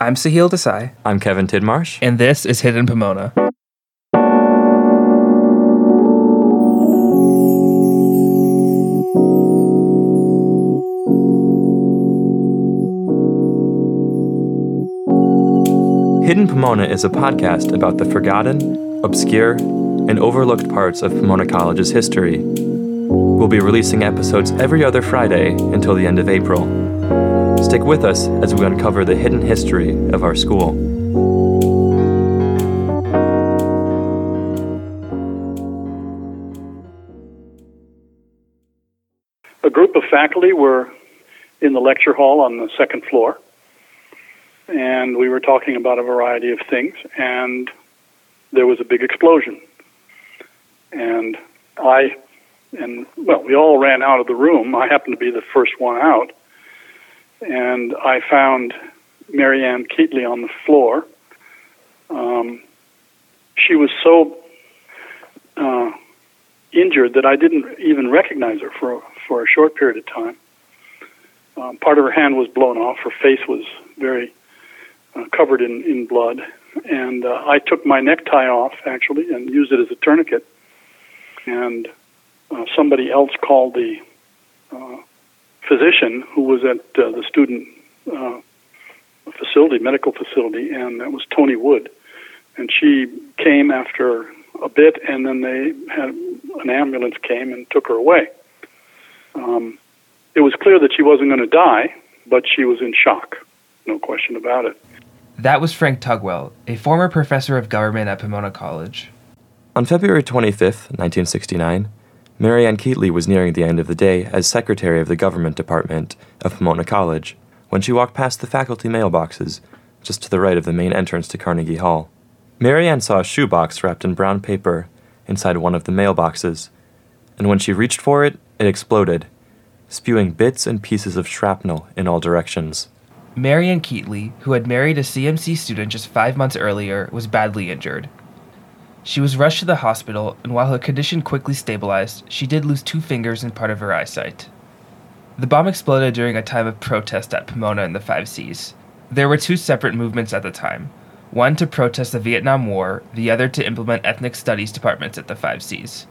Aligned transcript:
I'm 0.00 0.14
Sahil 0.14 0.48
Desai, 0.48 0.92
I'm 1.04 1.18
Kevin 1.18 1.46
Tidmarsh. 1.48 1.98
and 2.00 2.18
this 2.18 2.46
is 2.46 2.60
Hidden 2.60 2.86
Pomona. 2.86 3.32
Hidden 16.24 16.46
Pomona 16.46 16.84
is 16.84 17.04
a 17.04 17.08
podcast 17.08 17.72
about 17.72 17.96
the 17.96 18.04
forgotten, 18.04 19.02
obscure, 19.02 19.52
and 19.52 20.18
overlooked 20.18 20.68
parts 20.68 21.00
of 21.00 21.10
Pomona 21.10 21.46
College's 21.46 21.90
history. 21.90 22.38
We'll 22.38 23.48
be 23.48 23.60
releasing 23.60 24.02
episodes 24.02 24.50
every 24.52 24.84
other 24.84 25.00
Friday 25.00 25.52
until 25.52 25.94
the 25.94 26.06
end 26.06 26.18
of 26.18 26.28
April. 26.28 26.66
Stick 27.68 27.84
with 27.84 28.02
us 28.02 28.28
as 28.28 28.54
we 28.54 28.64
uncover 28.64 29.04
the 29.04 29.14
hidden 29.14 29.42
history 29.42 29.90
of 29.90 30.24
our 30.24 30.34
school. 30.34 30.70
a 39.62 39.70
group 39.70 39.96
of 39.96 40.02
faculty 40.10 40.54
were 40.54 40.90
in 41.60 41.74
the 41.74 41.80
lecture 41.80 42.14
hall 42.14 42.40
on 42.40 42.56
the 42.56 42.70
second 42.78 43.04
floor, 43.04 43.38
and 44.68 45.18
we 45.18 45.28
were 45.28 45.40
talking 45.40 45.76
about 45.76 45.98
a 45.98 46.02
variety 46.02 46.52
of 46.52 46.60
things, 46.70 46.94
and 47.18 47.70
there 48.50 48.66
was 48.66 48.80
a 48.80 48.84
big 48.84 49.02
explosion. 49.02 49.60
And 50.90 51.36
I, 51.76 52.16
and 52.78 53.04
well, 53.18 53.42
we 53.42 53.54
all 53.54 53.76
ran 53.76 54.02
out 54.02 54.20
of 54.20 54.26
the 54.26 54.34
room. 54.34 54.74
I 54.74 54.86
happened 54.86 55.12
to 55.12 55.18
be 55.18 55.30
the 55.30 55.44
first 55.52 55.78
one 55.78 55.98
out, 56.00 56.32
and 57.40 57.94
I 57.96 58.20
found 58.28 58.74
Marianne 59.32 59.86
Keatley 59.86 60.30
on 60.30 60.42
the 60.42 60.48
floor. 60.64 61.06
Um, 62.10 62.62
she 63.56 63.74
was 63.74 63.90
so 64.02 64.38
uh, 65.56 65.92
injured 66.72 67.14
that 67.14 67.26
I 67.26 67.36
didn't 67.36 67.78
even 67.78 68.10
recognize 68.10 68.60
her 68.60 68.70
for 68.70 69.02
for 69.26 69.42
a 69.42 69.46
short 69.46 69.74
period 69.74 69.98
of 69.98 70.06
time. 70.06 70.36
Um, 71.56 71.76
part 71.78 71.98
of 71.98 72.04
her 72.04 72.10
hand 72.10 72.36
was 72.36 72.48
blown 72.48 72.78
off. 72.78 72.98
Her 72.98 73.10
face 73.10 73.40
was 73.48 73.64
very 73.98 74.32
uh, 75.14 75.24
covered 75.36 75.60
in, 75.60 75.82
in 75.82 76.06
blood. 76.06 76.40
And 76.88 77.24
uh, 77.24 77.42
I 77.46 77.58
took 77.58 77.84
my 77.84 78.00
necktie 78.00 78.46
off, 78.46 78.74
actually, 78.86 79.32
and 79.32 79.50
used 79.50 79.72
it 79.72 79.80
as 79.80 79.90
a 79.90 79.96
tourniquet. 79.96 80.46
And 81.46 81.88
uh, 82.50 82.64
somebody 82.76 83.10
else 83.10 83.32
called 83.42 83.74
the 83.74 84.00
uh, 84.70 84.98
physician 85.68 86.24
who 86.34 86.42
was 86.42 86.64
at 86.64 86.80
uh, 86.98 87.10
the 87.10 87.22
student 87.28 87.68
uh, 88.10 88.40
facility, 89.32 89.78
medical 89.78 90.12
facility, 90.12 90.70
and 90.70 91.00
that 91.00 91.12
was 91.12 91.24
Tony 91.34 91.56
Wood. 91.56 91.90
And 92.56 92.70
she 92.72 93.06
came 93.36 93.70
after 93.70 94.22
a 94.62 94.68
bit, 94.68 94.98
and 95.08 95.26
then 95.26 95.42
they 95.42 95.74
had 95.92 96.08
an 96.08 96.70
ambulance 96.70 97.14
came 97.22 97.52
and 97.52 97.70
took 97.70 97.86
her 97.88 97.94
away. 97.94 98.28
Um, 99.34 99.78
it 100.34 100.40
was 100.40 100.54
clear 100.54 100.78
that 100.80 100.92
she 100.96 101.02
wasn't 101.02 101.28
going 101.28 101.40
to 101.40 101.46
die, 101.46 101.94
but 102.26 102.44
she 102.48 102.64
was 102.64 102.80
in 102.80 102.94
shock, 102.94 103.36
no 103.86 103.98
question 103.98 104.36
about 104.36 104.64
it. 104.64 104.76
That 105.38 105.60
was 105.60 105.72
Frank 105.72 106.00
Tugwell, 106.00 106.52
a 106.66 106.74
former 106.76 107.08
professor 107.08 107.56
of 107.56 107.68
government 107.68 108.08
at 108.08 108.18
Pomona 108.18 108.50
College. 108.50 109.10
On 109.76 109.84
February 109.84 110.24
25th, 110.24 110.90
1969, 110.98 111.88
Marianne 112.40 112.76
Keatley 112.76 113.10
was 113.10 113.26
nearing 113.26 113.54
the 113.54 113.64
end 113.64 113.80
of 113.80 113.88
the 113.88 113.96
day 113.96 114.26
as 114.26 114.46
secretary 114.46 115.00
of 115.00 115.08
the 115.08 115.16
government 115.16 115.56
department 115.56 116.14
of 116.42 116.56
Pomona 116.56 116.84
College 116.84 117.36
when 117.68 117.82
she 117.82 117.90
walked 117.90 118.14
past 118.14 118.40
the 118.40 118.46
faculty 118.46 118.88
mailboxes 118.88 119.60
just 120.02 120.22
to 120.22 120.30
the 120.30 120.38
right 120.38 120.56
of 120.56 120.64
the 120.64 120.72
main 120.72 120.92
entrance 120.92 121.26
to 121.28 121.38
Carnegie 121.38 121.76
Hall. 121.76 122.08
Marianne 122.60 123.00
saw 123.00 123.18
a 123.18 123.24
shoebox 123.24 123.82
wrapped 123.82 124.04
in 124.04 124.14
brown 124.14 124.40
paper 124.40 124.88
inside 125.26 125.56
one 125.56 125.74
of 125.74 125.82
the 125.82 125.92
mailboxes, 125.92 126.70
and 127.38 127.48
when 127.48 127.58
she 127.58 127.72
reached 127.72 128.00
for 128.00 128.24
it, 128.24 128.38
it 128.60 128.66
exploded, 128.66 129.26
spewing 129.88 130.30
bits 130.30 130.64
and 130.64 130.80
pieces 130.80 131.16
of 131.16 131.26
shrapnel 131.26 131.88
in 131.96 132.06
all 132.06 132.20
directions. 132.20 132.88
Marianne 133.34 133.80
Keatley, 133.80 134.32
who 134.40 134.52
had 134.52 134.66
married 134.66 134.98
a 134.98 135.02
CMC 135.02 135.56
student 135.56 135.90
just 135.90 136.06
five 136.06 136.36
months 136.36 136.56
earlier, 136.56 137.08
was 137.12 137.26
badly 137.26 137.70
injured. 137.70 138.08
She 139.08 139.22
was 139.22 139.38
rushed 139.38 139.60
to 139.60 139.64
the 139.64 139.76
hospital, 139.76 140.36
and 140.44 140.52
while 140.52 140.66
her 140.66 140.78
condition 140.78 141.22
quickly 141.22 141.54
stabilized, 141.54 142.24
she 142.28 142.46
did 142.46 142.66
lose 142.66 142.82
two 142.82 143.00
fingers 143.00 143.42
and 143.42 143.54
part 143.54 143.70
of 143.70 143.80
her 143.80 143.90
eyesight. 143.90 144.50
The 145.38 145.46
bomb 145.46 145.66
exploded 145.66 146.12
during 146.12 146.36
a 146.36 146.42
time 146.42 146.66
of 146.66 146.78
protest 146.78 147.32
at 147.32 147.46
Pomona 147.46 147.84
in 147.84 147.94
the 147.94 148.00
5Cs. 148.00 148.74
There 149.10 149.26
were 149.26 149.38
two 149.38 149.56
separate 149.56 149.94
movements 149.94 150.34
at 150.34 150.42
the 150.42 150.50
time 150.50 150.90
one 151.30 151.56
to 151.56 151.66
protest 151.66 152.12
the 152.12 152.20
Vietnam 152.20 152.66
War, 152.66 153.02
the 153.14 153.30
other 153.30 153.48
to 153.48 153.66
implement 153.66 154.04
ethnic 154.04 154.34
studies 154.34 154.72
departments 154.72 155.16
at 155.16 155.26
the 155.26 155.34
5Cs. 155.34 156.04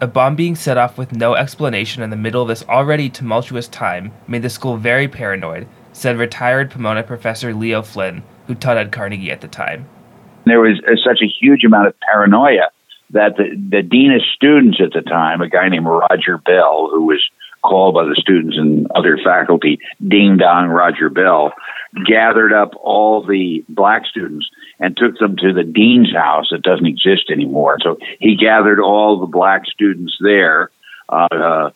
A 0.00 0.08
bomb 0.08 0.34
being 0.34 0.56
set 0.56 0.76
off 0.76 0.98
with 0.98 1.12
no 1.12 1.36
explanation 1.36 2.02
in 2.02 2.10
the 2.10 2.16
middle 2.16 2.42
of 2.42 2.48
this 2.48 2.64
already 2.64 3.08
tumultuous 3.08 3.68
time 3.68 4.12
made 4.26 4.42
the 4.42 4.50
school 4.50 4.78
very 4.78 5.06
paranoid, 5.06 5.68
said 5.92 6.18
retired 6.18 6.72
Pomona 6.72 7.04
professor 7.04 7.54
Leo 7.54 7.82
Flynn, 7.82 8.24
who 8.48 8.56
taught 8.56 8.78
at 8.78 8.90
Carnegie 8.90 9.30
at 9.30 9.42
the 9.42 9.46
time. 9.46 9.88
There 10.46 10.60
was 10.60 10.80
uh, 10.86 10.94
such 11.04 11.20
a 11.22 11.26
huge 11.26 11.64
amount 11.64 11.88
of 11.88 11.94
paranoia 12.00 12.70
that 13.10 13.36
the, 13.36 13.50
the 13.70 13.82
dean 13.82 14.12
of 14.12 14.22
students 14.34 14.78
at 14.80 14.92
the 14.92 15.02
time, 15.02 15.40
a 15.40 15.48
guy 15.48 15.68
named 15.68 15.86
Roger 15.86 16.38
Bell, 16.38 16.88
who 16.90 17.06
was 17.06 17.20
called 17.62 17.94
by 17.94 18.04
the 18.04 18.14
students 18.14 18.56
and 18.56 18.86
other 18.94 19.18
faculty 19.22 19.80
Ding 20.06 20.36
Dong 20.38 20.68
Roger 20.68 21.10
Bell, 21.10 21.52
gathered 22.06 22.52
up 22.52 22.74
all 22.80 23.26
the 23.26 23.64
black 23.68 24.06
students 24.06 24.48
and 24.78 24.96
took 24.96 25.18
them 25.18 25.36
to 25.36 25.52
the 25.52 25.64
dean's 25.64 26.14
house 26.14 26.46
that 26.52 26.62
doesn't 26.62 26.86
exist 26.86 27.30
anymore. 27.30 27.78
So 27.82 27.98
he 28.20 28.36
gathered 28.36 28.80
all 28.80 29.18
the 29.18 29.26
black 29.26 29.66
students 29.66 30.16
there. 30.20 30.70
Uh, 31.08 31.26
uh, 31.32 31.70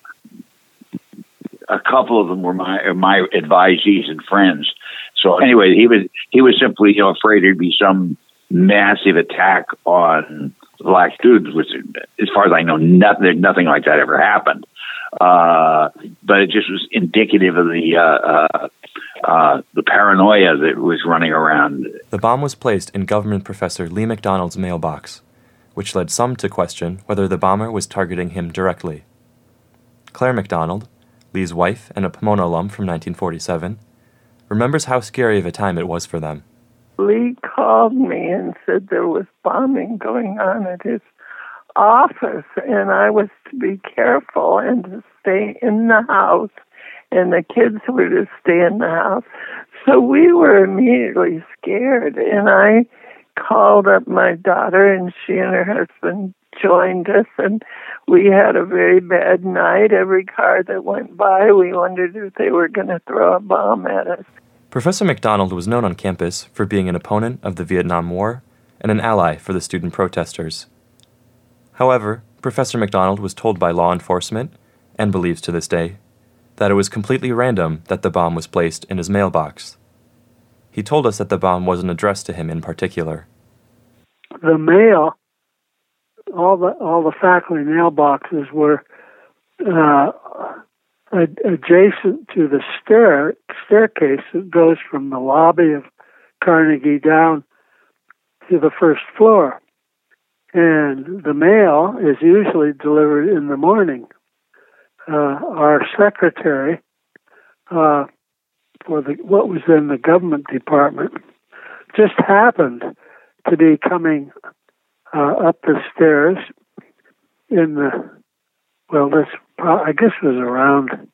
a 1.69 1.79
couple 1.81 2.21
of 2.21 2.29
them 2.29 2.43
were 2.43 2.55
my 2.55 2.93
my 2.93 3.25
advisees 3.35 4.09
and 4.09 4.23
friends. 4.29 4.73
So 5.17 5.39
anyway, 5.39 5.75
he 5.75 5.87
was 5.87 6.07
he 6.31 6.41
was 6.41 6.57
simply 6.61 6.93
you 6.95 7.03
know 7.03 7.11
afraid 7.11 7.43
there'd 7.43 7.59
be 7.59 7.75
some 7.81 8.17
massive 8.51 9.17
attack 9.17 9.67
on 9.85 10.55
black 10.81 11.15
students, 11.15 11.55
which, 11.55 11.69
as 12.21 12.29
far 12.35 12.47
as 12.47 12.53
I 12.53 12.63
know, 12.63 12.77
nothing 12.77 13.41
nothing 13.41 13.67
like 13.67 13.85
that 13.85 13.99
ever 13.99 14.19
happened. 14.21 14.67
Uh, 15.21 15.89
but 16.23 16.41
it 16.41 16.51
just 16.51 16.71
was 16.71 16.87
indicative 16.91 17.57
of 17.57 17.67
the 17.67 17.97
uh, 17.97 18.29
uh, 18.57 18.69
uh, 19.25 19.63
the 19.75 19.83
paranoia 19.83 20.57
that 20.57 20.79
was 20.79 21.03
running 21.07 21.33
around. 21.33 21.87
The 22.11 22.19
bomb 22.19 22.41
was 22.43 22.55
placed 22.55 22.91
in 22.91 23.05
government 23.05 23.45
professor 23.45 23.89
Lee 23.89 24.07
McDonald's 24.07 24.57
mailbox, 24.57 25.23
which 25.75 25.95
led 25.95 26.11
some 26.11 26.37
to 26.37 26.49
question 26.49 27.01
whether 27.07 27.27
the 27.27 27.39
bomber 27.39 27.71
was 27.71 27.87
targeting 27.87 28.31
him 28.31 28.53
directly. 28.53 29.05
Claire 30.13 30.33
McDonald, 30.33 30.89
Lee's 31.33 31.55
wife 31.55 31.93
and 31.95 32.05
a 32.05 32.11
Pomona 32.11 32.45
alum 32.45 32.69
from 32.69 32.87
1947, 32.87 33.79
remembers 34.49 34.85
how 34.85 35.01
scary 35.01 35.39
of 35.39 35.47
a 35.47 35.53
time 35.53 35.79
it 35.79 35.89
was 35.89 36.07
for 36.07 36.19
them. 36.19 36.43
Lee 37.01 37.37
called 37.43 37.95
me 37.95 38.29
and 38.31 38.55
said 38.67 38.89
there 38.89 39.07
was 39.07 39.27
bombing 39.43 39.97
going 39.99 40.39
on 40.39 40.67
at 40.67 40.83
his 40.83 41.01
office 41.77 42.45
and 42.57 42.91
I 42.91 43.11
was 43.11 43.29
to 43.51 43.57
be 43.57 43.81
careful 43.95 44.59
and 44.59 44.85
to 44.85 45.05
stay 45.21 45.59
in 45.63 45.89
the 45.89 46.03
house 46.09 46.51
and 47.13 47.33
the 47.33 47.43
kids 47.43 47.81
were 47.89 48.09
to 48.09 48.27
stay 48.41 48.61
in 48.65 48.79
the 48.79 48.89
house. 48.89 49.25
So 49.87 50.01
we 50.01 50.33
were 50.33 50.63
immediately 50.63 51.45
scared 51.59 52.17
and 52.17 52.49
I 52.49 52.87
called 53.39 53.87
up 53.89 54.07
my 54.07 54.35
daughter 54.35 54.93
and 54.93 55.13
she 55.27 55.33
and 55.33 55.55
her 55.55 55.65
husband 55.65 56.35
joined 56.61 57.09
us 57.09 57.27
and 57.39 57.63
we 58.07 58.27
had 58.27 58.57
a 58.57 58.65
very 58.65 59.01
bad 59.01 59.45
night. 59.45 59.93
Every 59.93 60.25
car 60.25 60.63
that 60.65 60.85
went 60.85 61.17
by, 61.17 61.53
we 61.53 61.73
wondered 61.73 62.17
if 62.17 62.35
they 62.35 62.51
were 62.51 62.69
going 62.69 62.89
to 62.89 63.01
throw 63.07 63.37
a 63.37 63.41
bomb 63.41 63.87
at 63.87 64.07
us. 64.07 64.25
Professor 64.71 65.05
McDonald 65.05 65.53
was 65.53 65.67
known 65.67 65.85
on 65.85 65.97
campus 65.97 66.45
for 66.53 66.65
being 66.65 66.89
an 66.89 66.95
opponent 66.95 67.41
of 67.43 67.57
the 67.57 67.65
Vietnam 67.65 68.09
War 68.09 68.45
and 68.81 68.93
an 68.93 69.01
ally 69.01 69.37
for 69.37 69.53
the 69.53 69.61
student 69.61 69.93
protesters. 69.93 70.67
However, 71.73 72.23
Professor 72.41 72.79
McDonald 72.79 73.19
was 73.19 73.35
told 73.35 73.59
by 73.59 73.73
law 73.73 73.93
enforcement, 73.93 74.53
and 74.97 75.11
believes 75.11 75.41
to 75.41 75.51
this 75.51 75.67
day, 75.67 75.97
that 76.57 76.71
it 76.71 76.75
was 76.75 76.89
completely 76.89 77.33
random 77.33 77.83
that 77.89 78.03
the 78.03 78.11
bomb 78.11 78.37
was 78.37 78.47
placed 78.47 78.85
in 78.85 78.99
his 78.99 79.11
mailbox. 79.11 79.77
He 80.71 80.85
told 80.85 81.05
us 81.05 81.19
that 81.19 81.31
the 81.31 81.39
bomb 81.39 81.67
wasn't 81.67 81.91
addressed 81.91 82.27
to 82.27 82.33
him 82.33 82.49
in 82.49 82.61
particular. 82.61 83.27
The 84.41 84.57
mail, 84.57 85.17
all 86.33 86.57
the 86.57 86.69
all 86.81 87.03
the 87.03 87.13
faculty 87.21 87.65
mailboxes 87.65 88.53
were 88.53 88.85
uh, 89.67 90.13
adjacent 91.13 92.29
to 92.35 92.49
the 92.49 92.63
stair 92.83 93.35
staircase 93.67 94.25
that 94.33 94.51
goes 94.51 94.77
from 94.91 95.11
the 95.11 95.19
lobby 95.19 95.73
of 95.73 95.85
Carnegie 96.43 96.99
down 96.99 97.45
to 98.49 98.59
the 98.59 98.71
first 98.79 99.03
floor 99.17 99.61
and 100.53 101.23
the 101.23 101.35
mail 101.35 101.97
is 102.01 102.17
usually 102.21 102.73
delivered 102.73 103.29
in 103.29 103.49
the 103.49 103.57
morning. 103.57 104.07
Uh, 105.09 105.15
our 105.15 105.87
secretary 105.99 106.81
uh, 107.71 108.05
for 108.85 109.01
the 109.03 109.17
what 109.23 109.49
was 109.49 109.63
in 109.69 109.89
the 109.89 109.99
government 109.99 110.47
department 110.53 111.13
just 111.97 112.15
happened 112.19 112.83
to 113.49 113.57
be 113.57 113.77
coming 113.77 114.31
uh, 115.15 115.35
up 115.49 115.61
the 115.63 115.81
stairs 115.95 116.37
in 117.49 117.75
the 117.75 118.20
well, 118.93 119.09
this 119.09 119.29
I 119.59 119.93
guess 119.93 120.13
it 120.23 120.27
was 120.27 120.37
around 120.37 121.09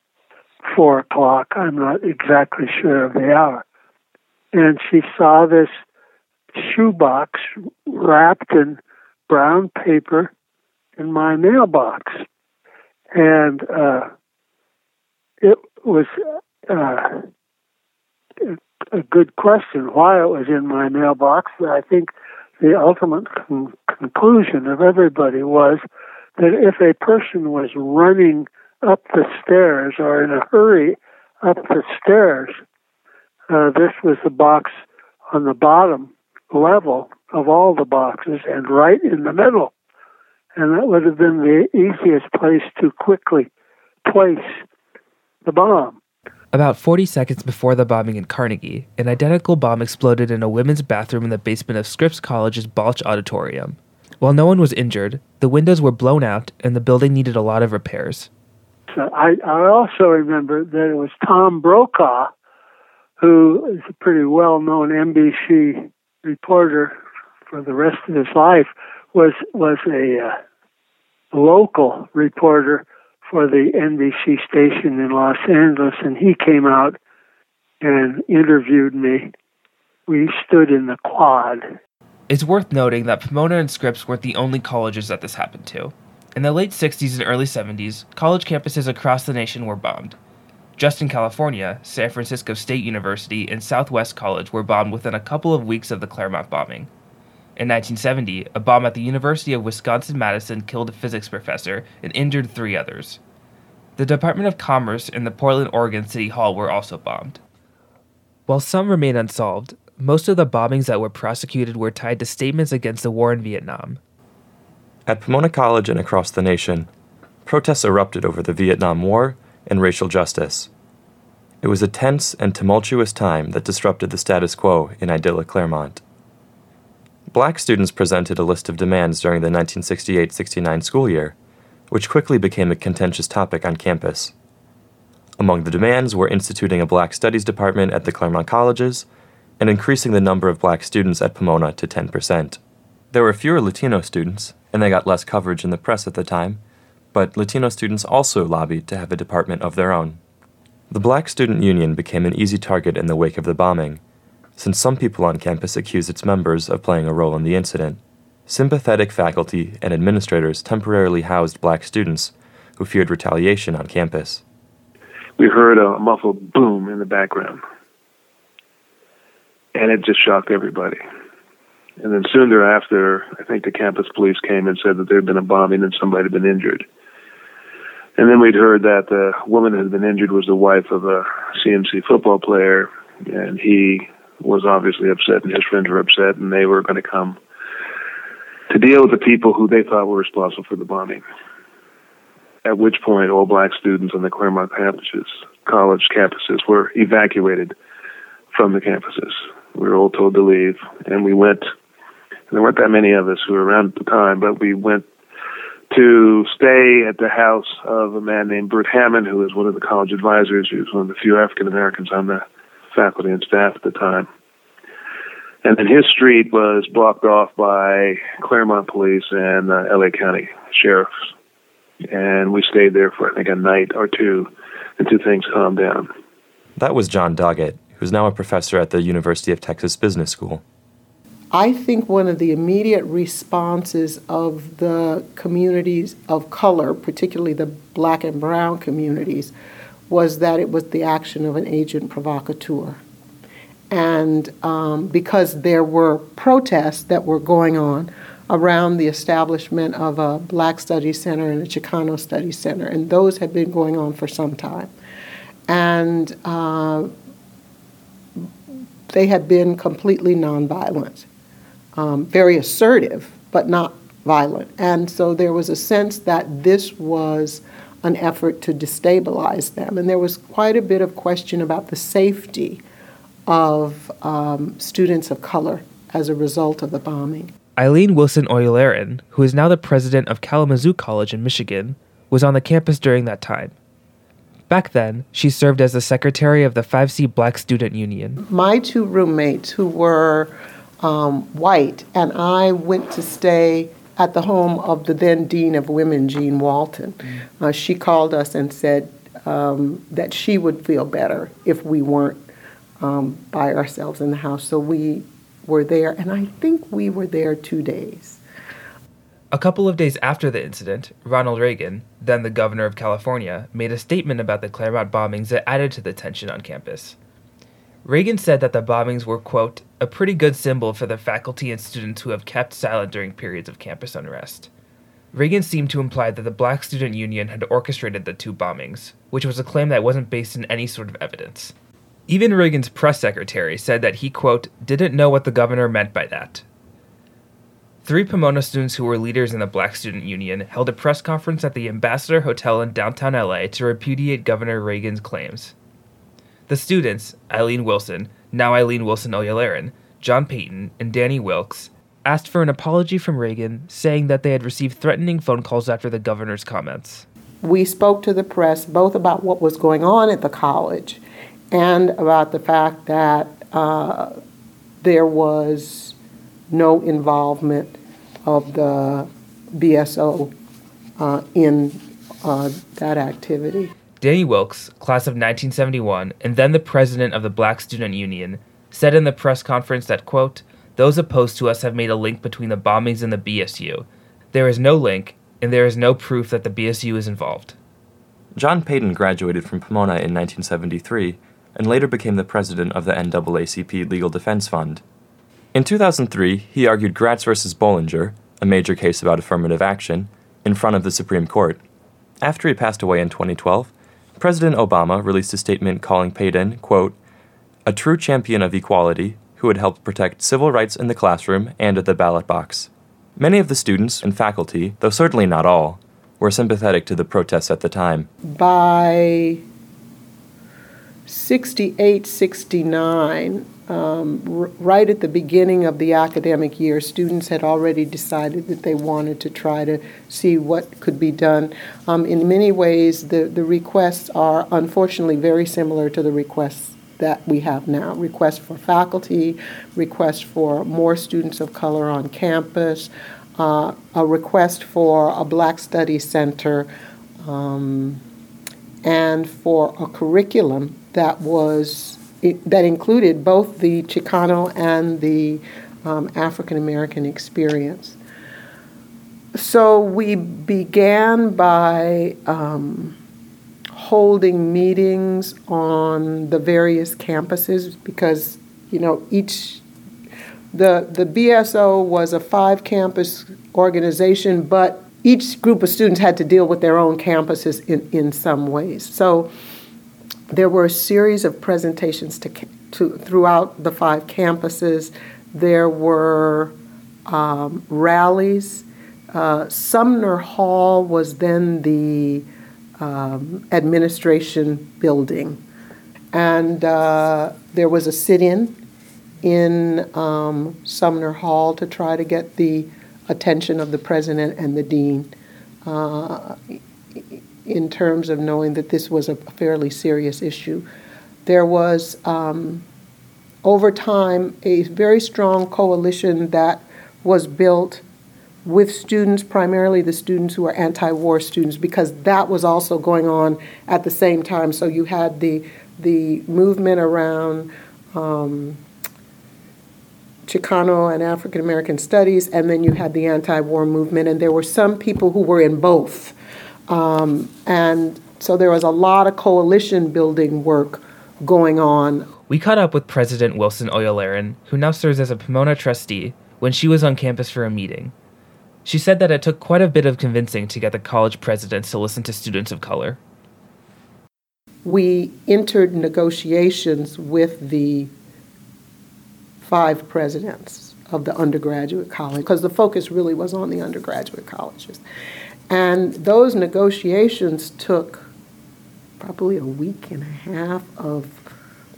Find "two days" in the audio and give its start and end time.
307.54-308.35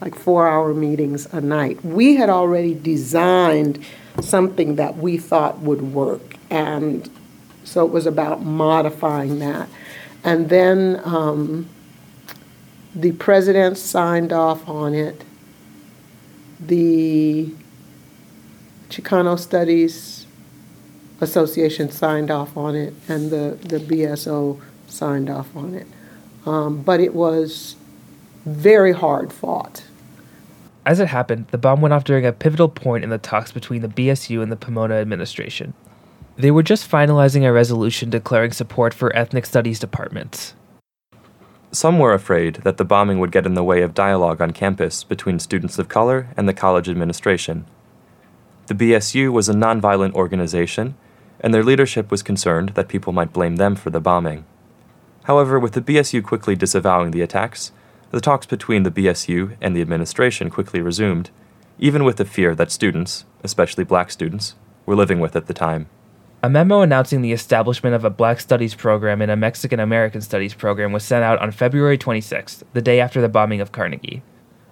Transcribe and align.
like 0.01 0.15
four 0.15 0.49
hour 0.49 0.73
meetings 0.73 1.27
a 1.33 1.41
night. 1.41 1.85
We 1.85 2.17
had 2.17 2.31
already 2.31 2.75
designed 2.75 3.85
something 4.21 4.77
that 4.77 4.97
we 4.97 5.19
thought 5.19 5.59
would 5.59 5.83
work. 5.93 6.37
And 6.51 7.11
so 7.65 7.85
it 7.85 7.93
was 7.93 8.07
about 8.07 8.43
modifying 8.43 9.41
that. 9.41 9.69
And 10.25 10.49
then 10.49 11.01
um, 11.05 11.69
The 12.95 13.13
president 13.13 13.79
signed 13.79 14.33
off 14.33 14.69
on 14.69 14.95
it. 14.95 15.23
The 16.59 17.53
Chicano 18.89 19.39
Studies 19.39 20.18
Association 21.21 21.91
signed 21.91 22.31
off 22.31 22.57
on 22.57 22.77
it, 22.77 22.95
and 23.09 23.31
the, 23.31 23.59
the 23.61 23.79
BSO 23.79 24.61
signed 24.87 25.29
off 25.29 25.55
on 25.57 25.75
it. 25.75 25.87
Um, 26.47 26.83
but 26.83 27.01
it 27.01 27.15
was 27.15 27.77
very 28.47 28.93
hard 28.93 29.33
fought. 29.33 29.85
As 30.87 31.01
it 31.01 31.09
happened, 31.09 31.49
the 31.49 31.59
bomb 31.59 31.81
went 31.81 31.93
off 31.93 32.05
during 32.05 32.25
a 32.25 32.33
pivotal 32.33 32.69
point 32.69 33.05
in 33.05 33.11
the 33.11 33.19
talks 33.19 33.53
between 33.53 33.83
the 33.83 33.89
BSU 33.89 34.43
and 34.43 34.51
the 34.51 34.57
Pomona 34.57 34.95
administration. 34.95 35.75
They 36.37 36.51
were 36.51 36.63
just 36.63 36.91
finalizing 36.91 37.45
a 37.45 37.53
resolution 37.53 38.11
declaring 38.11 38.53
support 38.53 38.95
for 38.95 39.15
ethnic 39.15 39.45
studies 39.45 39.79
departments. 39.81 40.55
Some 41.73 41.99
were 41.99 42.15
afraid 42.15 42.57
that 42.63 42.79
the 42.79 42.85
bombing 42.85 43.19
would 43.19 43.33
get 43.33 43.45
in 43.45 43.53
the 43.53 43.65
way 43.65 43.83
of 43.83 43.93
dialogue 43.93 44.41
on 44.41 44.53
campus 44.53 45.05
between 45.05 45.39
students 45.39 45.79
of 45.79 45.89
color 45.89 46.29
and 46.37 46.49
the 46.49 46.55
college 46.55 46.89
administration. 46.89 47.67
The 48.69 48.75
BSU 48.75 49.31
was 49.31 49.49
a 49.49 49.55
nonviolent 49.55 50.15
organization, 50.15 50.95
and 51.41 51.53
their 51.53 51.65
leadership 51.65 52.11
was 52.11 52.23
concerned 52.23 52.71
that 52.71 52.89
people 52.89 53.13
might 53.13 53.33
blame 53.33 53.57
them 53.57 53.77
for 53.77 53.91
the 53.91 54.01
bombing. 54.01 54.45
However, 55.25 55.59
with 55.59 55.75
the 55.75 55.83
BSU 55.83 56.25
quickly 56.25 56.57
disavowing 56.57 57.11
the 57.11 57.23
attacks, 57.23 57.73
the 58.11 58.21
talks 58.21 58.47
between 58.47 58.83
the 58.83 58.91
BSU 58.91 59.57
and 59.61 59.77
the 59.77 59.83
administration 59.83 60.49
quickly 60.49 60.81
resumed, 60.81 61.31
even 61.79 62.05
with 62.05 62.17
the 62.17 62.25
fear 62.25 62.55
that 62.55 62.71
students, 62.71 63.25
especially 63.45 63.85
black 63.85 64.11
students, 64.11 64.55
were 64.87 64.97
living 64.97 65.21
with 65.21 65.37
at 65.37 65.47
the 65.47 65.55
time. 65.55 65.89
A 66.43 66.49
memo 66.49 66.83
announcing 66.83 67.21
the 67.21 67.33
establishment 67.33 67.97
of 67.97 68.05
a 68.05 68.11
Black 68.11 68.41
Studies 68.41 68.75
program 68.75 69.21
and 69.21 69.31
a 69.31 69.37
Mexican 69.37 69.81
American 69.81 70.21
Studies 70.21 70.55
program 70.55 70.93
was 70.93 71.03
sent 71.03 71.25
out 71.25 71.41
on 71.41 71.51
February 71.51 71.99
26th, 71.99 72.63
the 72.73 72.81
day 72.81 73.01
after 73.01 73.21
the 73.21 73.29
bombing 73.29 73.61
of 73.61 73.73
Carnegie. 73.73 74.23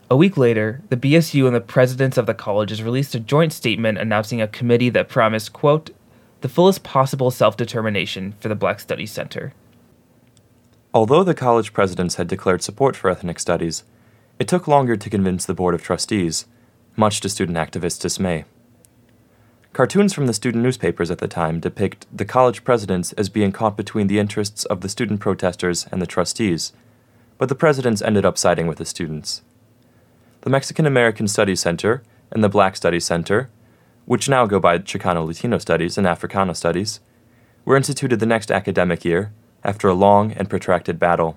A 0.09 0.17
week 0.17 0.37
later, 0.37 0.81
the 0.89 0.97
BSU 0.97 1.47
and 1.47 1.57
the 1.57 1.61
presidents 1.61 2.17
of 2.17 2.27
the 2.27 2.35
colleges 2.35 2.85
released 2.85 3.17
a 3.17 3.21
joint 3.21 3.53
statement 3.53 3.99
announcing 3.99 4.41
a 4.41 4.47
committee 4.47 4.91
that 4.91 5.09
promised, 5.09 5.53
quote, 5.53 5.91
the 6.41 6.49
fullest 6.49 6.83
possible 6.83 7.31
self 7.31 7.57
determination 7.57 8.35
for 8.41 8.49
the 8.49 8.55
Black 8.55 8.81
Studies 8.81 9.13
Center. 9.13 9.53
Although 10.93 11.25
the 11.25 11.35
college 11.35 11.73
presidents 11.73 12.15
had 12.15 12.29
declared 12.29 12.63
support 12.63 12.97
for 12.97 13.11
ethnic 13.11 13.39
studies, 13.39 13.85
it 14.39 14.49
took 14.49 14.69
longer 14.69 14.97
to 14.97 15.11
convince 15.11 15.45
the 15.45 15.55
Board 15.55 15.75
of 15.75 15.83
Trustees, 15.83 16.47
much 16.97 17.21
to 17.21 17.29
student 17.29 17.59
activists' 17.59 18.01
dismay. 18.01 18.45
Cartoons 19.73 20.15
from 20.15 20.27
the 20.27 20.33
student 20.33 20.65
newspapers 20.65 21.11
at 21.11 21.19
the 21.19 21.29
time 21.29 21.61
depict 21.61 22.07
the 22.11 22.25
college 22.25 22.65
presidents 22.65 23.13
as 23.13 23.29
being 23.29 23.53
caught 23.53 23.77
between 23.77 24.07
the 24.07 24.19
interests 24.19 24.65
of 24.65 24.81
the 24.81 24.89
student 24.89 25.21
protesters 25.21 25.87
and 25.93 26.01
the 26.01 26.07
trustees, 26.07 26.73
but 27.37 27.51
the 27.51 27.55
presidents 27.55 28.01
ended 28.01 28.25
up 28.25 28.39
siding 28.39 28.67
with 28.67 28.79
the 28.79 28.87
students. 28.87 29.43
The 30.43 30.51
Mexican 30.51 30.87
American 30.87 31.29
Studies 31.29 31.61
Center 31.61 32.03
and 32.31 32.43
the 32.43 32.49
Black 32.49 32.75
Studies 32.75 33.05
Center, 33.05 33.51
which 34.07 34.29
now 34.29 34.47
go 34.47 34.59
by 34.59 34.79
Chicano 34.79 35.27
Latino 35.27 35.59
Studies 35.59 35.99
and 35.99 36.07
Africana 36.07 36.55
Studies, 36.55 37.01
were 37.65 37.77
instituted 37.77 38.21
the 38.21 38.27
next 38.27 38.51
academic 38.51 39.05
year 39.05 39.33
after 39.63 39.89
a 39.89 39.95
long 39.95 40.33
and 40.33 40.49
protracted 40.49 40.99
battle. 40.99 41.37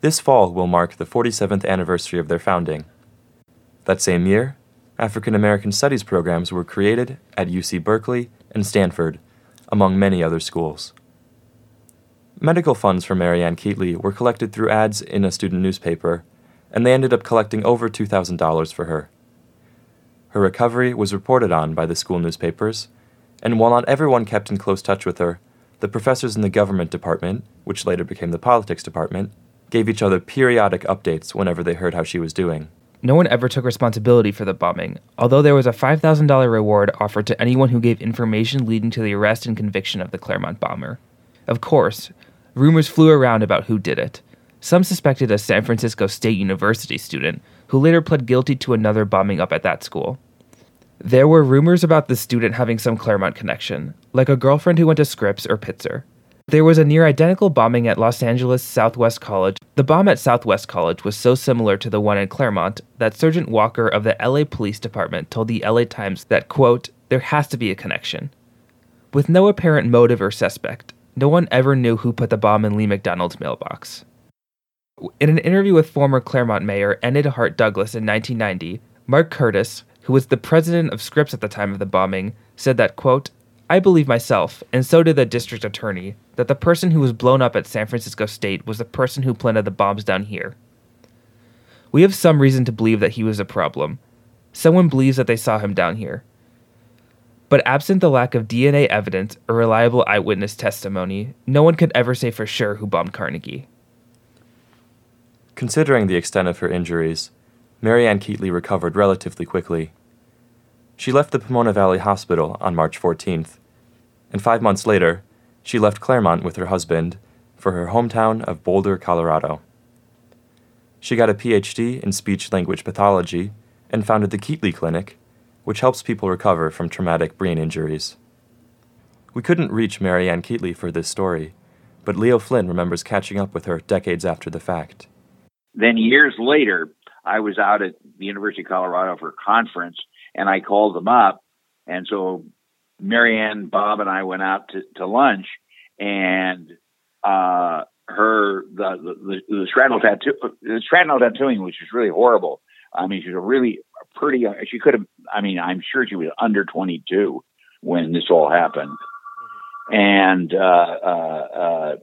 This 0.00 0.18
fall 0.18 0.52
will 0.52 0.66
mark 0.66 0.96
the 0.96 1.06
47th 1.06 1.64
anniversary 1.64 2.18
of 2.18 2.28
their 2.28 2.38
founding. 2.38 2.84
That 3.84 4.00
same 4.00 4.26
year, 4.26 4.56
African 4.98 5.34
American 5.34 5.72
Studies 5.72 6.02
programs 6.02 6.52
were 6.52 6.64
created 6.64 7.18
at 7.36 7.48
UC 7.48 7.84
Berkeley 7.84 8.30
and 8.50 8.66
Stanford, 8.66 9.18
among 9.70 9.98
many 9.98 10.22
other 10.22 10.40
schools. 10.40 10.92
Medical 12.40 12.74
funds 12.74 13.04
for 13.04 13.14
Marianne 13.14 13.56
Keatley 13.56 13.96
were 13.96 14.12
collected 14.12 14.52
through 14.52 14.70
ads 14.70 15.02
in 15.02 15.24
a 15.24 15.32
student 15.32 15.62
newspaper, 15.62 16.24
and 16.70 16.86
they 16.86 16.92
ended 16.92 17.12
up 17.12 17.22
collecting 17.22 17.64
over 17.64 17.88
$2,000 17.88 18.72
for 18.72 18.84
her. 18.86 19.10
Her 20.34 20.40
recovery 20.40 20.92
was 20.92 21.14
reported 21.14 21.52
on 21.52 21.74
by 21.74 21.86
the 21.86 21.94
school 21.94 22.18
newspapers, 22.18 22.88
and 23.40 23.56
while 23.56 23.70
not 23.70 23.88
everyone 23.88 24.24
kept 24.24 24.50
in 24.50 24.56
close 24.56 24.82
touch 24.82 25.06
with 25.06 25.18
her, 25.18 25.38
the 25.78 25.86
professors 25.86 26.34
in 26.34 26.42
the 26.42 26.48
government 26.48 26.90
department, 26.90 27.44
which 27.62 27.86
later 27.86 28.02
became 28.02 28.32
the 28.32 28.38
politics 28.38 28.82
department, 28.82 29.32
gave 29.70 29.88
each 29.88 30.02
other 30.02 30.18
periodic 30.18 30.82
updates 30.82 31.36
whenever 31.36 31.62
they 31.62 31.74
heard 31.74 31.94
how 31.94 32.02
she 32.02 32.18
was 32.18 32.32
doing. 32.32 32.66
No 33.00 33.14
one 33.14 33.28
ever 33.28 33.48
took 33.48 33.64
responsibility 33.64 34.32
for 34.32 34.44
the 34.44 34.52
bombing, 34.52 34.98
although 35.16 35.40
there 35.40 35.54
was 35.54 35.68
a 35.68 35.72
$5,000 35.72 36.50
reward 36.50 36.90
offered 36.98 37.28
to 37.28 37.40
anyone 37.40 37.68
who 37.68 37.78
gave 37.78 38.02
information 38.02 38.66
leading 38.66 38.90
to 38.90 39.02
the 39.02 39.14
arrest 39.14 39.46
and 39.46 39.56
conviction 39.56 40.00
of 40.00 40.10
the 40.10 40.18
Claremont 40.18 40.58
bomber. 40.58 40.98
Of 41.46 41.60
course, 41.60 42.10
rumors 42.56 42.88
flew 42.88 43.08
around 43.08 43.44
about 43.44 43.66
who 43.66 43.78
did 43.78 44.00
it. 44.00 44.20
Some 44.60 44.82
suspected 44.82 45.30
a 45.30 45.38
San 45.38 45.62
Francisco 45.62 46.08
State 46.08 46.38
University 46.38 46.98
student, 46.98 47.40
who 47.74 47.80
later 47.80 48.00
pled 48.00 48.24
guilty 48.24 48.54
to 48.54 48.72
another 48.72 49.04
bombing 49.04 49.40
up 49.40 49.52
at 49.52 49.64
that 49.64 49.82
school. 49.82 50.16
There 51.00 51.26
were 51.26 51.42
rumors 51.42 51.82
about 51.82 52.06
the 52.06 52.14
student 52.14 52.54
having 52.54 52.78
some 52.78 52.96
Claremont 52.96 53.34
connection, 53.34 53.94
like 54.12 54.28
a 54.28 54.36
girlfriend 54.36 54.78
who 54.78 54.86
went 54.86 54.98
to 54.98 55.04
Scripps 55.04 55.44
or 55.44 55.58
Pitzer. 55.58 56.04
There 56.46 56.62
was 56.62 56.78
a 56.78 56.84
near 56.84 57.04
identical 57.04 57.50
bombing 57.50 57.88
at 57.88 57.98
Los 57.98 58.22
Angeles 58.22 58.62
Southwest 58.62 59.20
College. 59.20 59.56
The 59.74 59.82
bomb 59.82 60.06
at 60.06 60.20
Southwest 60.20 60.68
College 60.68 61.02
was 61.02 61.16
so 61.16 61.34
similar 61.34 61.76
to 61.78 61.90
the 61.90 62.00
one 62.00 62.16
in 62.16 62.28
Claremont 62.28 62.80
that 62.98 63.16
Sergeant 63.16 63.48
Walker 63.48 63.88
of 63.88 64.04
the 64.04 64.16
LA 64.24 64.44
Police 64.44 64.78
Department 64.78 65.32
told 65.32 65.48
the 65.48 65.64
LA 65.66 65.82
Times 65.82 66.26
that, 66.26 66.48
quote, 66.48 66.90
there 67.08 67.18
has 67.18 67.48
to 67.48 67.56
be 67.56 67.72
a 67.72 67.74
connection. 67.74 68.30
With 69.12 69.28
no 69.28 69.48
apparent 69.48 69.88
motive 69.88 70.22
or 70.22 70.30
suspect, 70.30 70.94
no 71.16 71.28
one 71.28 71.48
ever 71.50 71.74
knew 71.74 71.96
who 71.96 72.12
put 72.12 72.30
the 72.30 72.36
bomb 72.36 72.64
in 72.64 72.76
Lee 72.76 72.86
McDonald's 72.86 73.40
mailbox. 73.40 74.04
In 75.18 75.28
an 75.28 75.38
interview 75.38 75.74
with 75.74 75.90
former 75.90 76.20
Claremont 76.20 76.64
Mayor 76.64 77.00
Enid 77.02 77.26
Hart 77.26 77.56
Douglas 77.56 77.96
in 77.96 78.06
1990, 78.06 78.80
Mark 79.08 79.28
Curtis, 79.28 79.82
who 80.02 80.12
was 80.12 80.26
the 80.26 80.36
president 80.36 80.92
of 80.92 81.02
Scripps 81.02 81.34
at 81.34 81.40
the 81.40 81.48
time 81.48 81.72
of 81.72 81.80
the 81.80 81.86
bombing, 81.86 82.32
said 82.54 82.76
that, 82.76 82.94
quote, 82.94 83.30
I 83.68 83.80
believe 83.80 84.06
myself, 84.06 84.62
and 84.72 84.86
so 84.86 85.02
did 85.02 85.16
the 85.16 85.26
district 85.26 85.64
attorney, 85.64 86.14
that 86.36 86.46
the 86.46 86.54
person 86.54 86.92
who 86.92 87.00
was 87.00 87.12
blown 87.12 87.42
up 87.42 87.56
at 87.56 87.66
San 87.66 87.86
Francisco 87.86 88.26
State 88.26 88.66
was 88.66 88.78
the 88.78 88.84
person 88.84 89.24
who 89.24 89.34
planted 89.34 89.64
the 89.64 89.72
bombs 89.72 90.04
down 90.04 90.24
here. 90.24 90.54
We 91.90 92.02
have 92.02 92.14
some 92.14 92.40
reason 92.40 92.64
to 92.66 92.72
believe 92.72 93.00
that 93.00 93.12
he 93.12 93.24
was 93.24 93.40
a 93.40 93.44
problem. 93.44 93.98
Someone 94.52 94.88
believes 94.88 95.16
that 95.16 95.26
they 95.26 95.36
saw 95.36 95.58
him 95.58 95.74
down 95.74 95.96
here. 95.96 96.22
But 97.48 97.66
absent 97.66 98.00
the 98.00 98.10
lack 98.10 98.36
of 98.36 98.46
DNA 98.46 98.86
evidence 98.86 99.38
or 99.48 99.56
reliable 99.56 100.04
eyewitness 100.06 100.54
testimony, 100.54 101.34
no 101.48 101.64
one 101.64 101.74
could 101.74 101.90
ever 101.96 102.14
say 102.14 102.30
for 102.30 102.46
sure 102.46 102.76
who 102.76 102.86
bombed 102.86 103.12
Carnegie. 103.12 103.66
Considering 105.54 106.08
the 106.08 106.16
extent 106.16 106.48
of 106.48 106.58
her 106.58 106.68
injuries, 106.68 107.30
Marianne 107.80 108.18
Keatley 108.18 108.52
recovered 108.52 108.96
relatively 108.96 109.46
quickly. 109.46 109.92
She 110.96 111.12
left 111.12 111.30
the 111.30 111.38
Pomona 111.38 111.72
Valley 111.72 111.98
Hospital 111.98 112.56
on 112.60 112.74
March 112.74 113.00
14th, 113.00 113.58
and 114.32 114.42
five 114.42 114.60
months 114.60 114.86
later, 114.86 115.22
she 115.62 115.78
left 115.78 116.00
Claremont 116.00 116.42
with 116.42 116.56
her 116.56 116.66
husband 116.66 117.18
for 117.56 117.72
her 117.72 117.88
hometown 117.88 118.42
of 118.44 118.64
Boulder, 118.64 118.98
Colorado. 118.98 119.60
She 120.98 121.16
got 121.16 121.30
a 121.30 121.34
PhD 121.34 122.02
in 122.02 122.12
speech 122.12 122.52
language 122.52 122.82
pathology 122.82 123.52
and 123.90 124.06
founded 124.06 124.30
the 124.30 124.38
Keatley 124.38 124.74
Clinic, 124.74 125.18
which 125.62 125.80
helps 125.80 126.02
people 126.02 126.28
recover 126.28 126.70
from 126.70 126.88
traumatic 126.88 127.38
brain 127.38 127.58
injuries. 127.58 128.16
We 129.34 129.42
couldn't 129.42 129.72
reach 129.72 130.00
Marianne 130.00 130.42
Keatley 130.42 130.76
for 130.76 130.90
this 130.90 131.08
story, 131.08 131.54
but 132.04 132.16
Leo 132.16 132.38
Flynn 132.38 132.66
remembers 132.66 133.02
catching 133.02 133.38
up 133.38 133.54
with 133.54 133.66
her 133.66 133.80
decades 133.80 134.24
after 134.24 134.50
the 134.50 134.60
fact. 134.60 135.06
Then 135.74 135.96
years 135.96 136.34
later, 136.38 136.92
I 137.24 137.40
was 137.40 137.58
out 137.58 137.82
at 137.82 137.94
the 138.18 138.26
University 138.26 138.62
of 138.62 138.68
Colorado 138.68 139.16
for 139.18 139.30
a 139.30 139.32
conference, 139.32 139.96
and 140.34 140.48
I 140.48 140.60
called 140.60 140.94
them 140.94 141.08
up. 141.08 141.40
And 141.86 142.06
so 142.08 142.44
Marianne, 143.00 143.66
Bob, 143.66 144.00
and 144.00 144.08
I 144.08 144.22
went 144.22 144.42
out 144.42 144.68
to, 144.70 144.82
to 144.96 145.06
lunch, 145.06 145.46
and 145.98 146.70
uh, 147.22 147.84
her 148.08 148.64
the 148.74 148.96
the, 149.02 149.40
the 149.48 149.66
shrapnel 149.72 150.00
tattoo 150.00 150.34
the 150.62 150.80
tattooing, 151.20 151.62
which 151.62 151.76
is 151.82 151.88
really 151.92 152.10
horrible. 152.10 152.60
I 152.92 153.06
mean, 153.06 153.22
she's 153.24 153.34
a 153.34 153.40
really 153.40 153.80
pretty. 154.14 154.44
She 154.70 154.78
could 154.78 154.94
have. 154.94 155.06
I 155.32 155.40
mean, 155.40 155.58
I'm 155.58 155.82
sure 155.92 156.06
she 156.06 156.16
was 156.16 156.28
under 156.40 156.64
22 156.64 157.42
when 157.80 158.12
this 158.12 158.24
all 158.30 158.50
happened, 158.50 158.96
and 159.90 160.52
uh, 160.54 160.96
uh, 161.02 161.48
uh, 161.56 161.96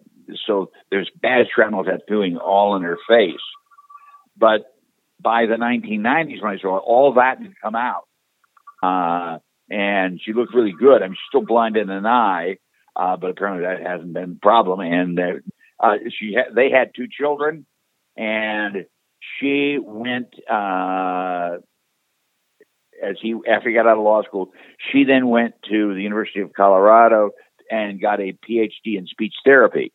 so 0.45 0.71
there's 0.89 1.09
bad 1.21 1.47
shrapnel 1.53 1.83
tattooing 1.83 2.37
all 2.37 2.75
in 2.75 2.81
her 2.83 2.97
face. 3.07 3.39
But 4.37 4.65
by 5.19 5.45
the 5.45 5.55
1990s, 5.55 6.41
when 6.41 6.53
I 6.53 6.59
saw 6.59 6.77
it, 6.77 6.83
all 6.85 7.13
that 7.13 7.39
had 7.39 7.53
come 7.61 7.75
out. 7.75 8.07
Uh, 8.81 9.39
and 9.69 10.19
she 10.23 10.33
looked 10.33 10.53
really 10.53 10.73
good. 10.77 11.01
I 11.01 11.07
mean, 11.07 11.15
she's 11.15 11.29
still 11.29 11.45
blind 11.45 11.77
in 11.77 11.89
an 11.89 12.05
eye, 12.05 12.57
uh, 12.95 13.15
but 13.17 13.29
apparently 13.29 13.65
that 13.65 13.81
hasn't 13.81 14.13
been 14.13 14.37
a 14.37 14.45
problem. 14.45 14.79
And 14.81 15.19
uh, 15.19 15.93
she 16.19 16.35
ha- 16.35 16.51
they 16.53 16.69
had 16.71 16.91
two 16.95 17.07
children, 17.09 17.65
and 18.17 18.85
she 19.39 19.77
went 19.81 20.33
uh, 20.49 21.57
as 23.01 23.15
he 23.21 23.35
after 23.49 23.69
he 23.69 23.75
got 23.75 23.87
out 23.87 23.97
of 23.97 24.03
law 24.03 24.23
school. 24.23 24.51
She 24.91 25.05
then 25.05 25.29
went 25.29 25.55
to 25.69 25.93
the 25.93 26.01
University 26.01 26.41
of 26.41 26.53
Colorado 26.53 27.31
and 27.69 28.01
got 28.01 28.19
a 28.19 28.33
PhD 28.33 28.97
in 28.97 29.07
speech 29.07 29.33
therapy. 29.45 29.93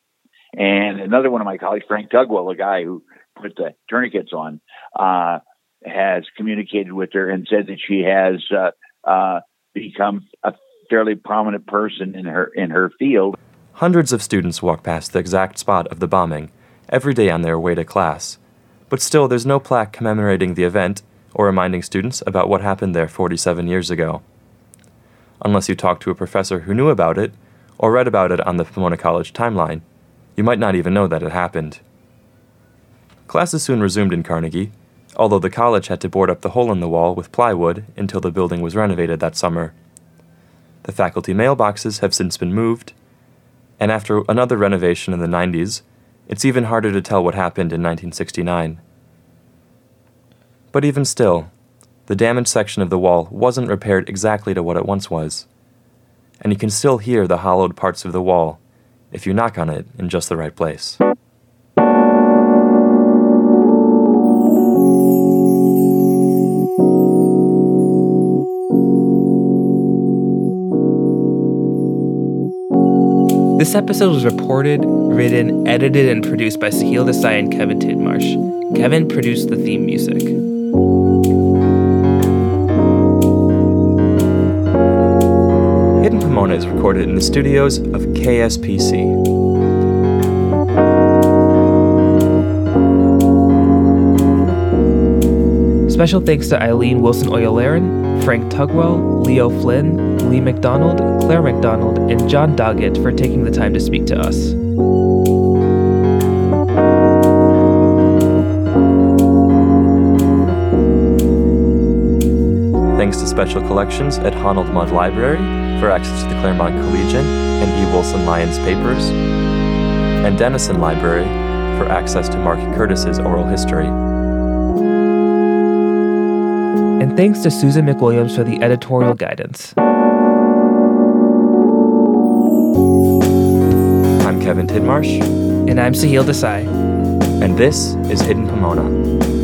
And 0.57 1.01
another 1.01 1.31
one 1.31 1.43
of 1.43 1.45
my 1.45 1.59
colleagues, 1.59 1.85
Frank 1.87 2.11
Tugwell, 2.11 2.51
a 2.51 2.57
guy 2.57 2.83
who 2.83 3.03
put 3.41 3.55
the 3.57 3.75
tourniquets 3.91 4.33
on, 4.33 4.61
uh, 4.99 5.41
has 5.85 6.25
communicated 6.37 6.93
with 6.93 7.11
her 7.13 7.29
and 7.29 7.47
said 7.49 7.67
that 7.67 7.79
she 7.87 8.01
has 8.01 8.43
uh, 8.51 8.71
uh, 9.09 9.41
become 9.75 10.27
a 10.43 10.55
fairly 10.89 11.15
prominent 11.15 11.67
person 11.67 12.15
in 12.15 12.25
her 12.25 12.47
in 12.47 12.71
her 12.71 12.91
field. 12.99 13.37
Hundreds 13.75 14.13
of 14.13 14.23
students 14.23 14.63
walk 14.63 14.83
past 14.83 15.13
the 15.13 15.19
exact 15.19 15.59
spot 15.59 15.87
of 15.89 16.01
the 16.01 16.09
bombing 16.09 16.51
every 16.89 17.13
day 17.13 17.29
on 17.29 17.43
their 17.43 17.59
way 17.59 17.75
to 17.75 17.85
class, 17.85 18.39
but 18.89 19.03
still 19.03 19.29
there's 19.29 19.45
no 19.45 19.61
plaque 19.61 19.93
commemorating 19.93 20.55
the 20.55 20.65
event 20.65 21.03
or 21.35 21.45
reminding 21.45 21.83
students 21.83 22.23
about 22.27 22.49
what 22.49 22.63
happened 22.63 22.95
there 22.95 23.09
47 23.09 23.69
years 23.69 23.91
ago. 23.91 24.23
Unless 25.45 25.69
you 25.69 25.75
talk 25.75 26.01
to 26.01 26.11
a 26.11 26.15
professor 26.15 26.61
who 26.61 26.73
knew 26.73 26.89
about 26.89 27.19
it 27.19 27.35
or 27.77 27.93
read 27.93 28.09
about 28.09 28.33
it 28.33 28.41
on 28.47 28.57
the 28.57 28.65
Pomona 28.65 28.97
College 28.97 29.35
timeline, 29.35 29.83
you 30.37 30.45
might 30.45 30.59
not 30.59 30.75
even 30.75 30.95
know 30.95 31.07
that 31.07 31.23
it 31.23 31.33
happened. 31.33 31.81
Classes 33.27 33.63
soon 33.63 33.81
resumed 33.81 34.13
in 34.13 34.23
Carnegie, 34.23 34.71
although 35.17 35.39
the 35.39 35.51
college 35.51 35.89
had 35.89 36.01
to 36.03 36.09
board 36.09 36.31
up 36.31 36.43
the 36.43 36.51
hole 36.51 36.71
in 36.71 36.81
the 36.81 36.89
wall 36.89 37.15
with 37.15 37.33
plywood 37.33 37.85
until 37.97 38.21
the 38.21 38.31
building 38.31 38.61
was 38.61 38.77
renovated 38.77 39.19
that 39.21 39.35
summer. 39.35 39.73
The 40.83 40.93
faculty 40.93 41.35
mailboxes 41.35 42.01
have 42.01 42.15
since 42.15 42.37
been 42.37 42.55
moved, 42.55 42.93
and 43.81 43.91
after 43.91 44.23
another 44.29 44.57
renovation 44.57 45.13
in 45.13 45.21
the 45.21 45.27
90s, 45.27 45.83
it's 46.29 46.45
even 46.45 46.65
harder 46.65 46.93
to 46.93 47.01
tell 47.01 47.25
what 47.25 47.35
happened 47.35 47.73
in 47.73 47.83
1969. 47.83 48.81
But 50.71 50.85
even 50.85 51.05
still, 51.05 51.51
the 52.07 52.15
damaged 52.15 52.49
section 52.49 52.83
of 52.83 52.91
the 52.91 52.99
wall 52.99 53.29
wasn't 53.31 53.69
repaired 53.69 54.09
exactly 54.09 54.55
to 54.55 54.63
what 54.63 54.77
it 54.77 54.87
once 54.87 55.11
was, 55.11 55.47
and 56.41 56.53
you 56.53 56.59
can 56.59 56.71
still 56.71 56.99
hear 56.99 57.27
the 57.27 57.39
hollowed 57.39 57.75
parts 57.75 58.05
of 58.05 58.13
the 58.13 58.23
wall 58.23 58.61
if 59.17 59.27
you 59.27 59.33
knock 59.33 59.57
on 59.57 59.71
it 59.71 59.87
in 59.99 60.11
just 60.11 60.29
the 60.29 60.37
right 60.37 60.55
place. 60.55 60.99
This 73.59 73.75
episode 73.75 74.13
was 74.13 74.27
reported, 74.27 74.85
written, 74.85 75.67
edited, 75.67 76.11
and 76.11 76.23
produced 76.23 76.61
by 76.61 76.69
Sahil 76.69 77.07
Desai 77.07 77.39
and 77.39 77.51
Kevin 77.51 77.79
Tidmarsh. 77.79 78.77
Kevin 78.77 79.09
produced 79.09 79.49
the 79.49 79.57
theme 79.57 79.87
music. 79.87 80.36
Pomona 86.47 86.59
is 86.61 86.67
recorded 86.69 87.09
in 87.09 87.17
the 87.17 87.21
studios 87.21 87.79
of 87.79 88.03
KSPC. 88.15 88.93
Special 95.91 96.21
thanks 96.21 96.47
to 96.51 96.63
Eileen 96.63 97.01
Wilson 97.01 97.31
Oyelaran, 97.31 98.23
Frank 98.23 98.45
Tugwell, 98.53 99.27
Leo 99.27 99.51
Flynn, 99.61 100.31
Lee 100.31 100.41
McDonald, 100.41 100.99
Claire 101.23 101.43
McDonald, 101.43 101.99
and 101.99 102.29
John 102.31 102.55
Doggett 102.55 103.03
for 103.03 103.11
taking 103.11 103.43
the 103.43 103.51
time 103.51 103.75
to 103.75 103.81
speak 103.81 104.07
to 104.07 104.17
us. 104.17 104.53
Thanks 112.97 113.17
to 113.17 113.27
special 113.27 113.63
collections 113.63 114.19
at 114.19 114.33
Honnold 114.33 114.73
Mudd 114.73 114.93
Library 114.93 115.66
for 115.81 115.91
access 115.91 116.23
to 116.23 116.29
the 116.29 116.35
Claremont 116.41 116.75
Collegian 116.81 117.25
and 117.25 117.71
E. 117.81 117.85
Wilson 117.93 118.25
Lyons 118.27 118.59
papers, 118.61 119.11
and 119.11 120.39
Denison 120.39 120.81
Library 120.81 121.25
for 121.79 121.87
access 121.87 122.29
to 122.31 122.39
Mark 122.39 122.59
Curtis's 122.75 123.19
oral 123.19 123.45
history. 123.45 123.87
And 127.03 127.17
thanks 127.17 127.41
to 127.41 127.51
Susan 127.51 127.87
McWilliams 127.87 128.35
for 128.35 128.43
the 128.45 128.61
editorial 128.63 129.15
guidance. 129.15 129.75
I'm 134.27 134.41
Kevin 134.41 134.67
Tidmarsh, 134.67 135.21
And 135.69 135.81
I'm 135.81 135.93
Sahil 135.93 136.25
Desai. 136.25 136.67
and 137.43 137.57
this 137.59 137.95
is 138.11 138.21
Hidden 138.23 138.49
Pomona. 138.49 139.36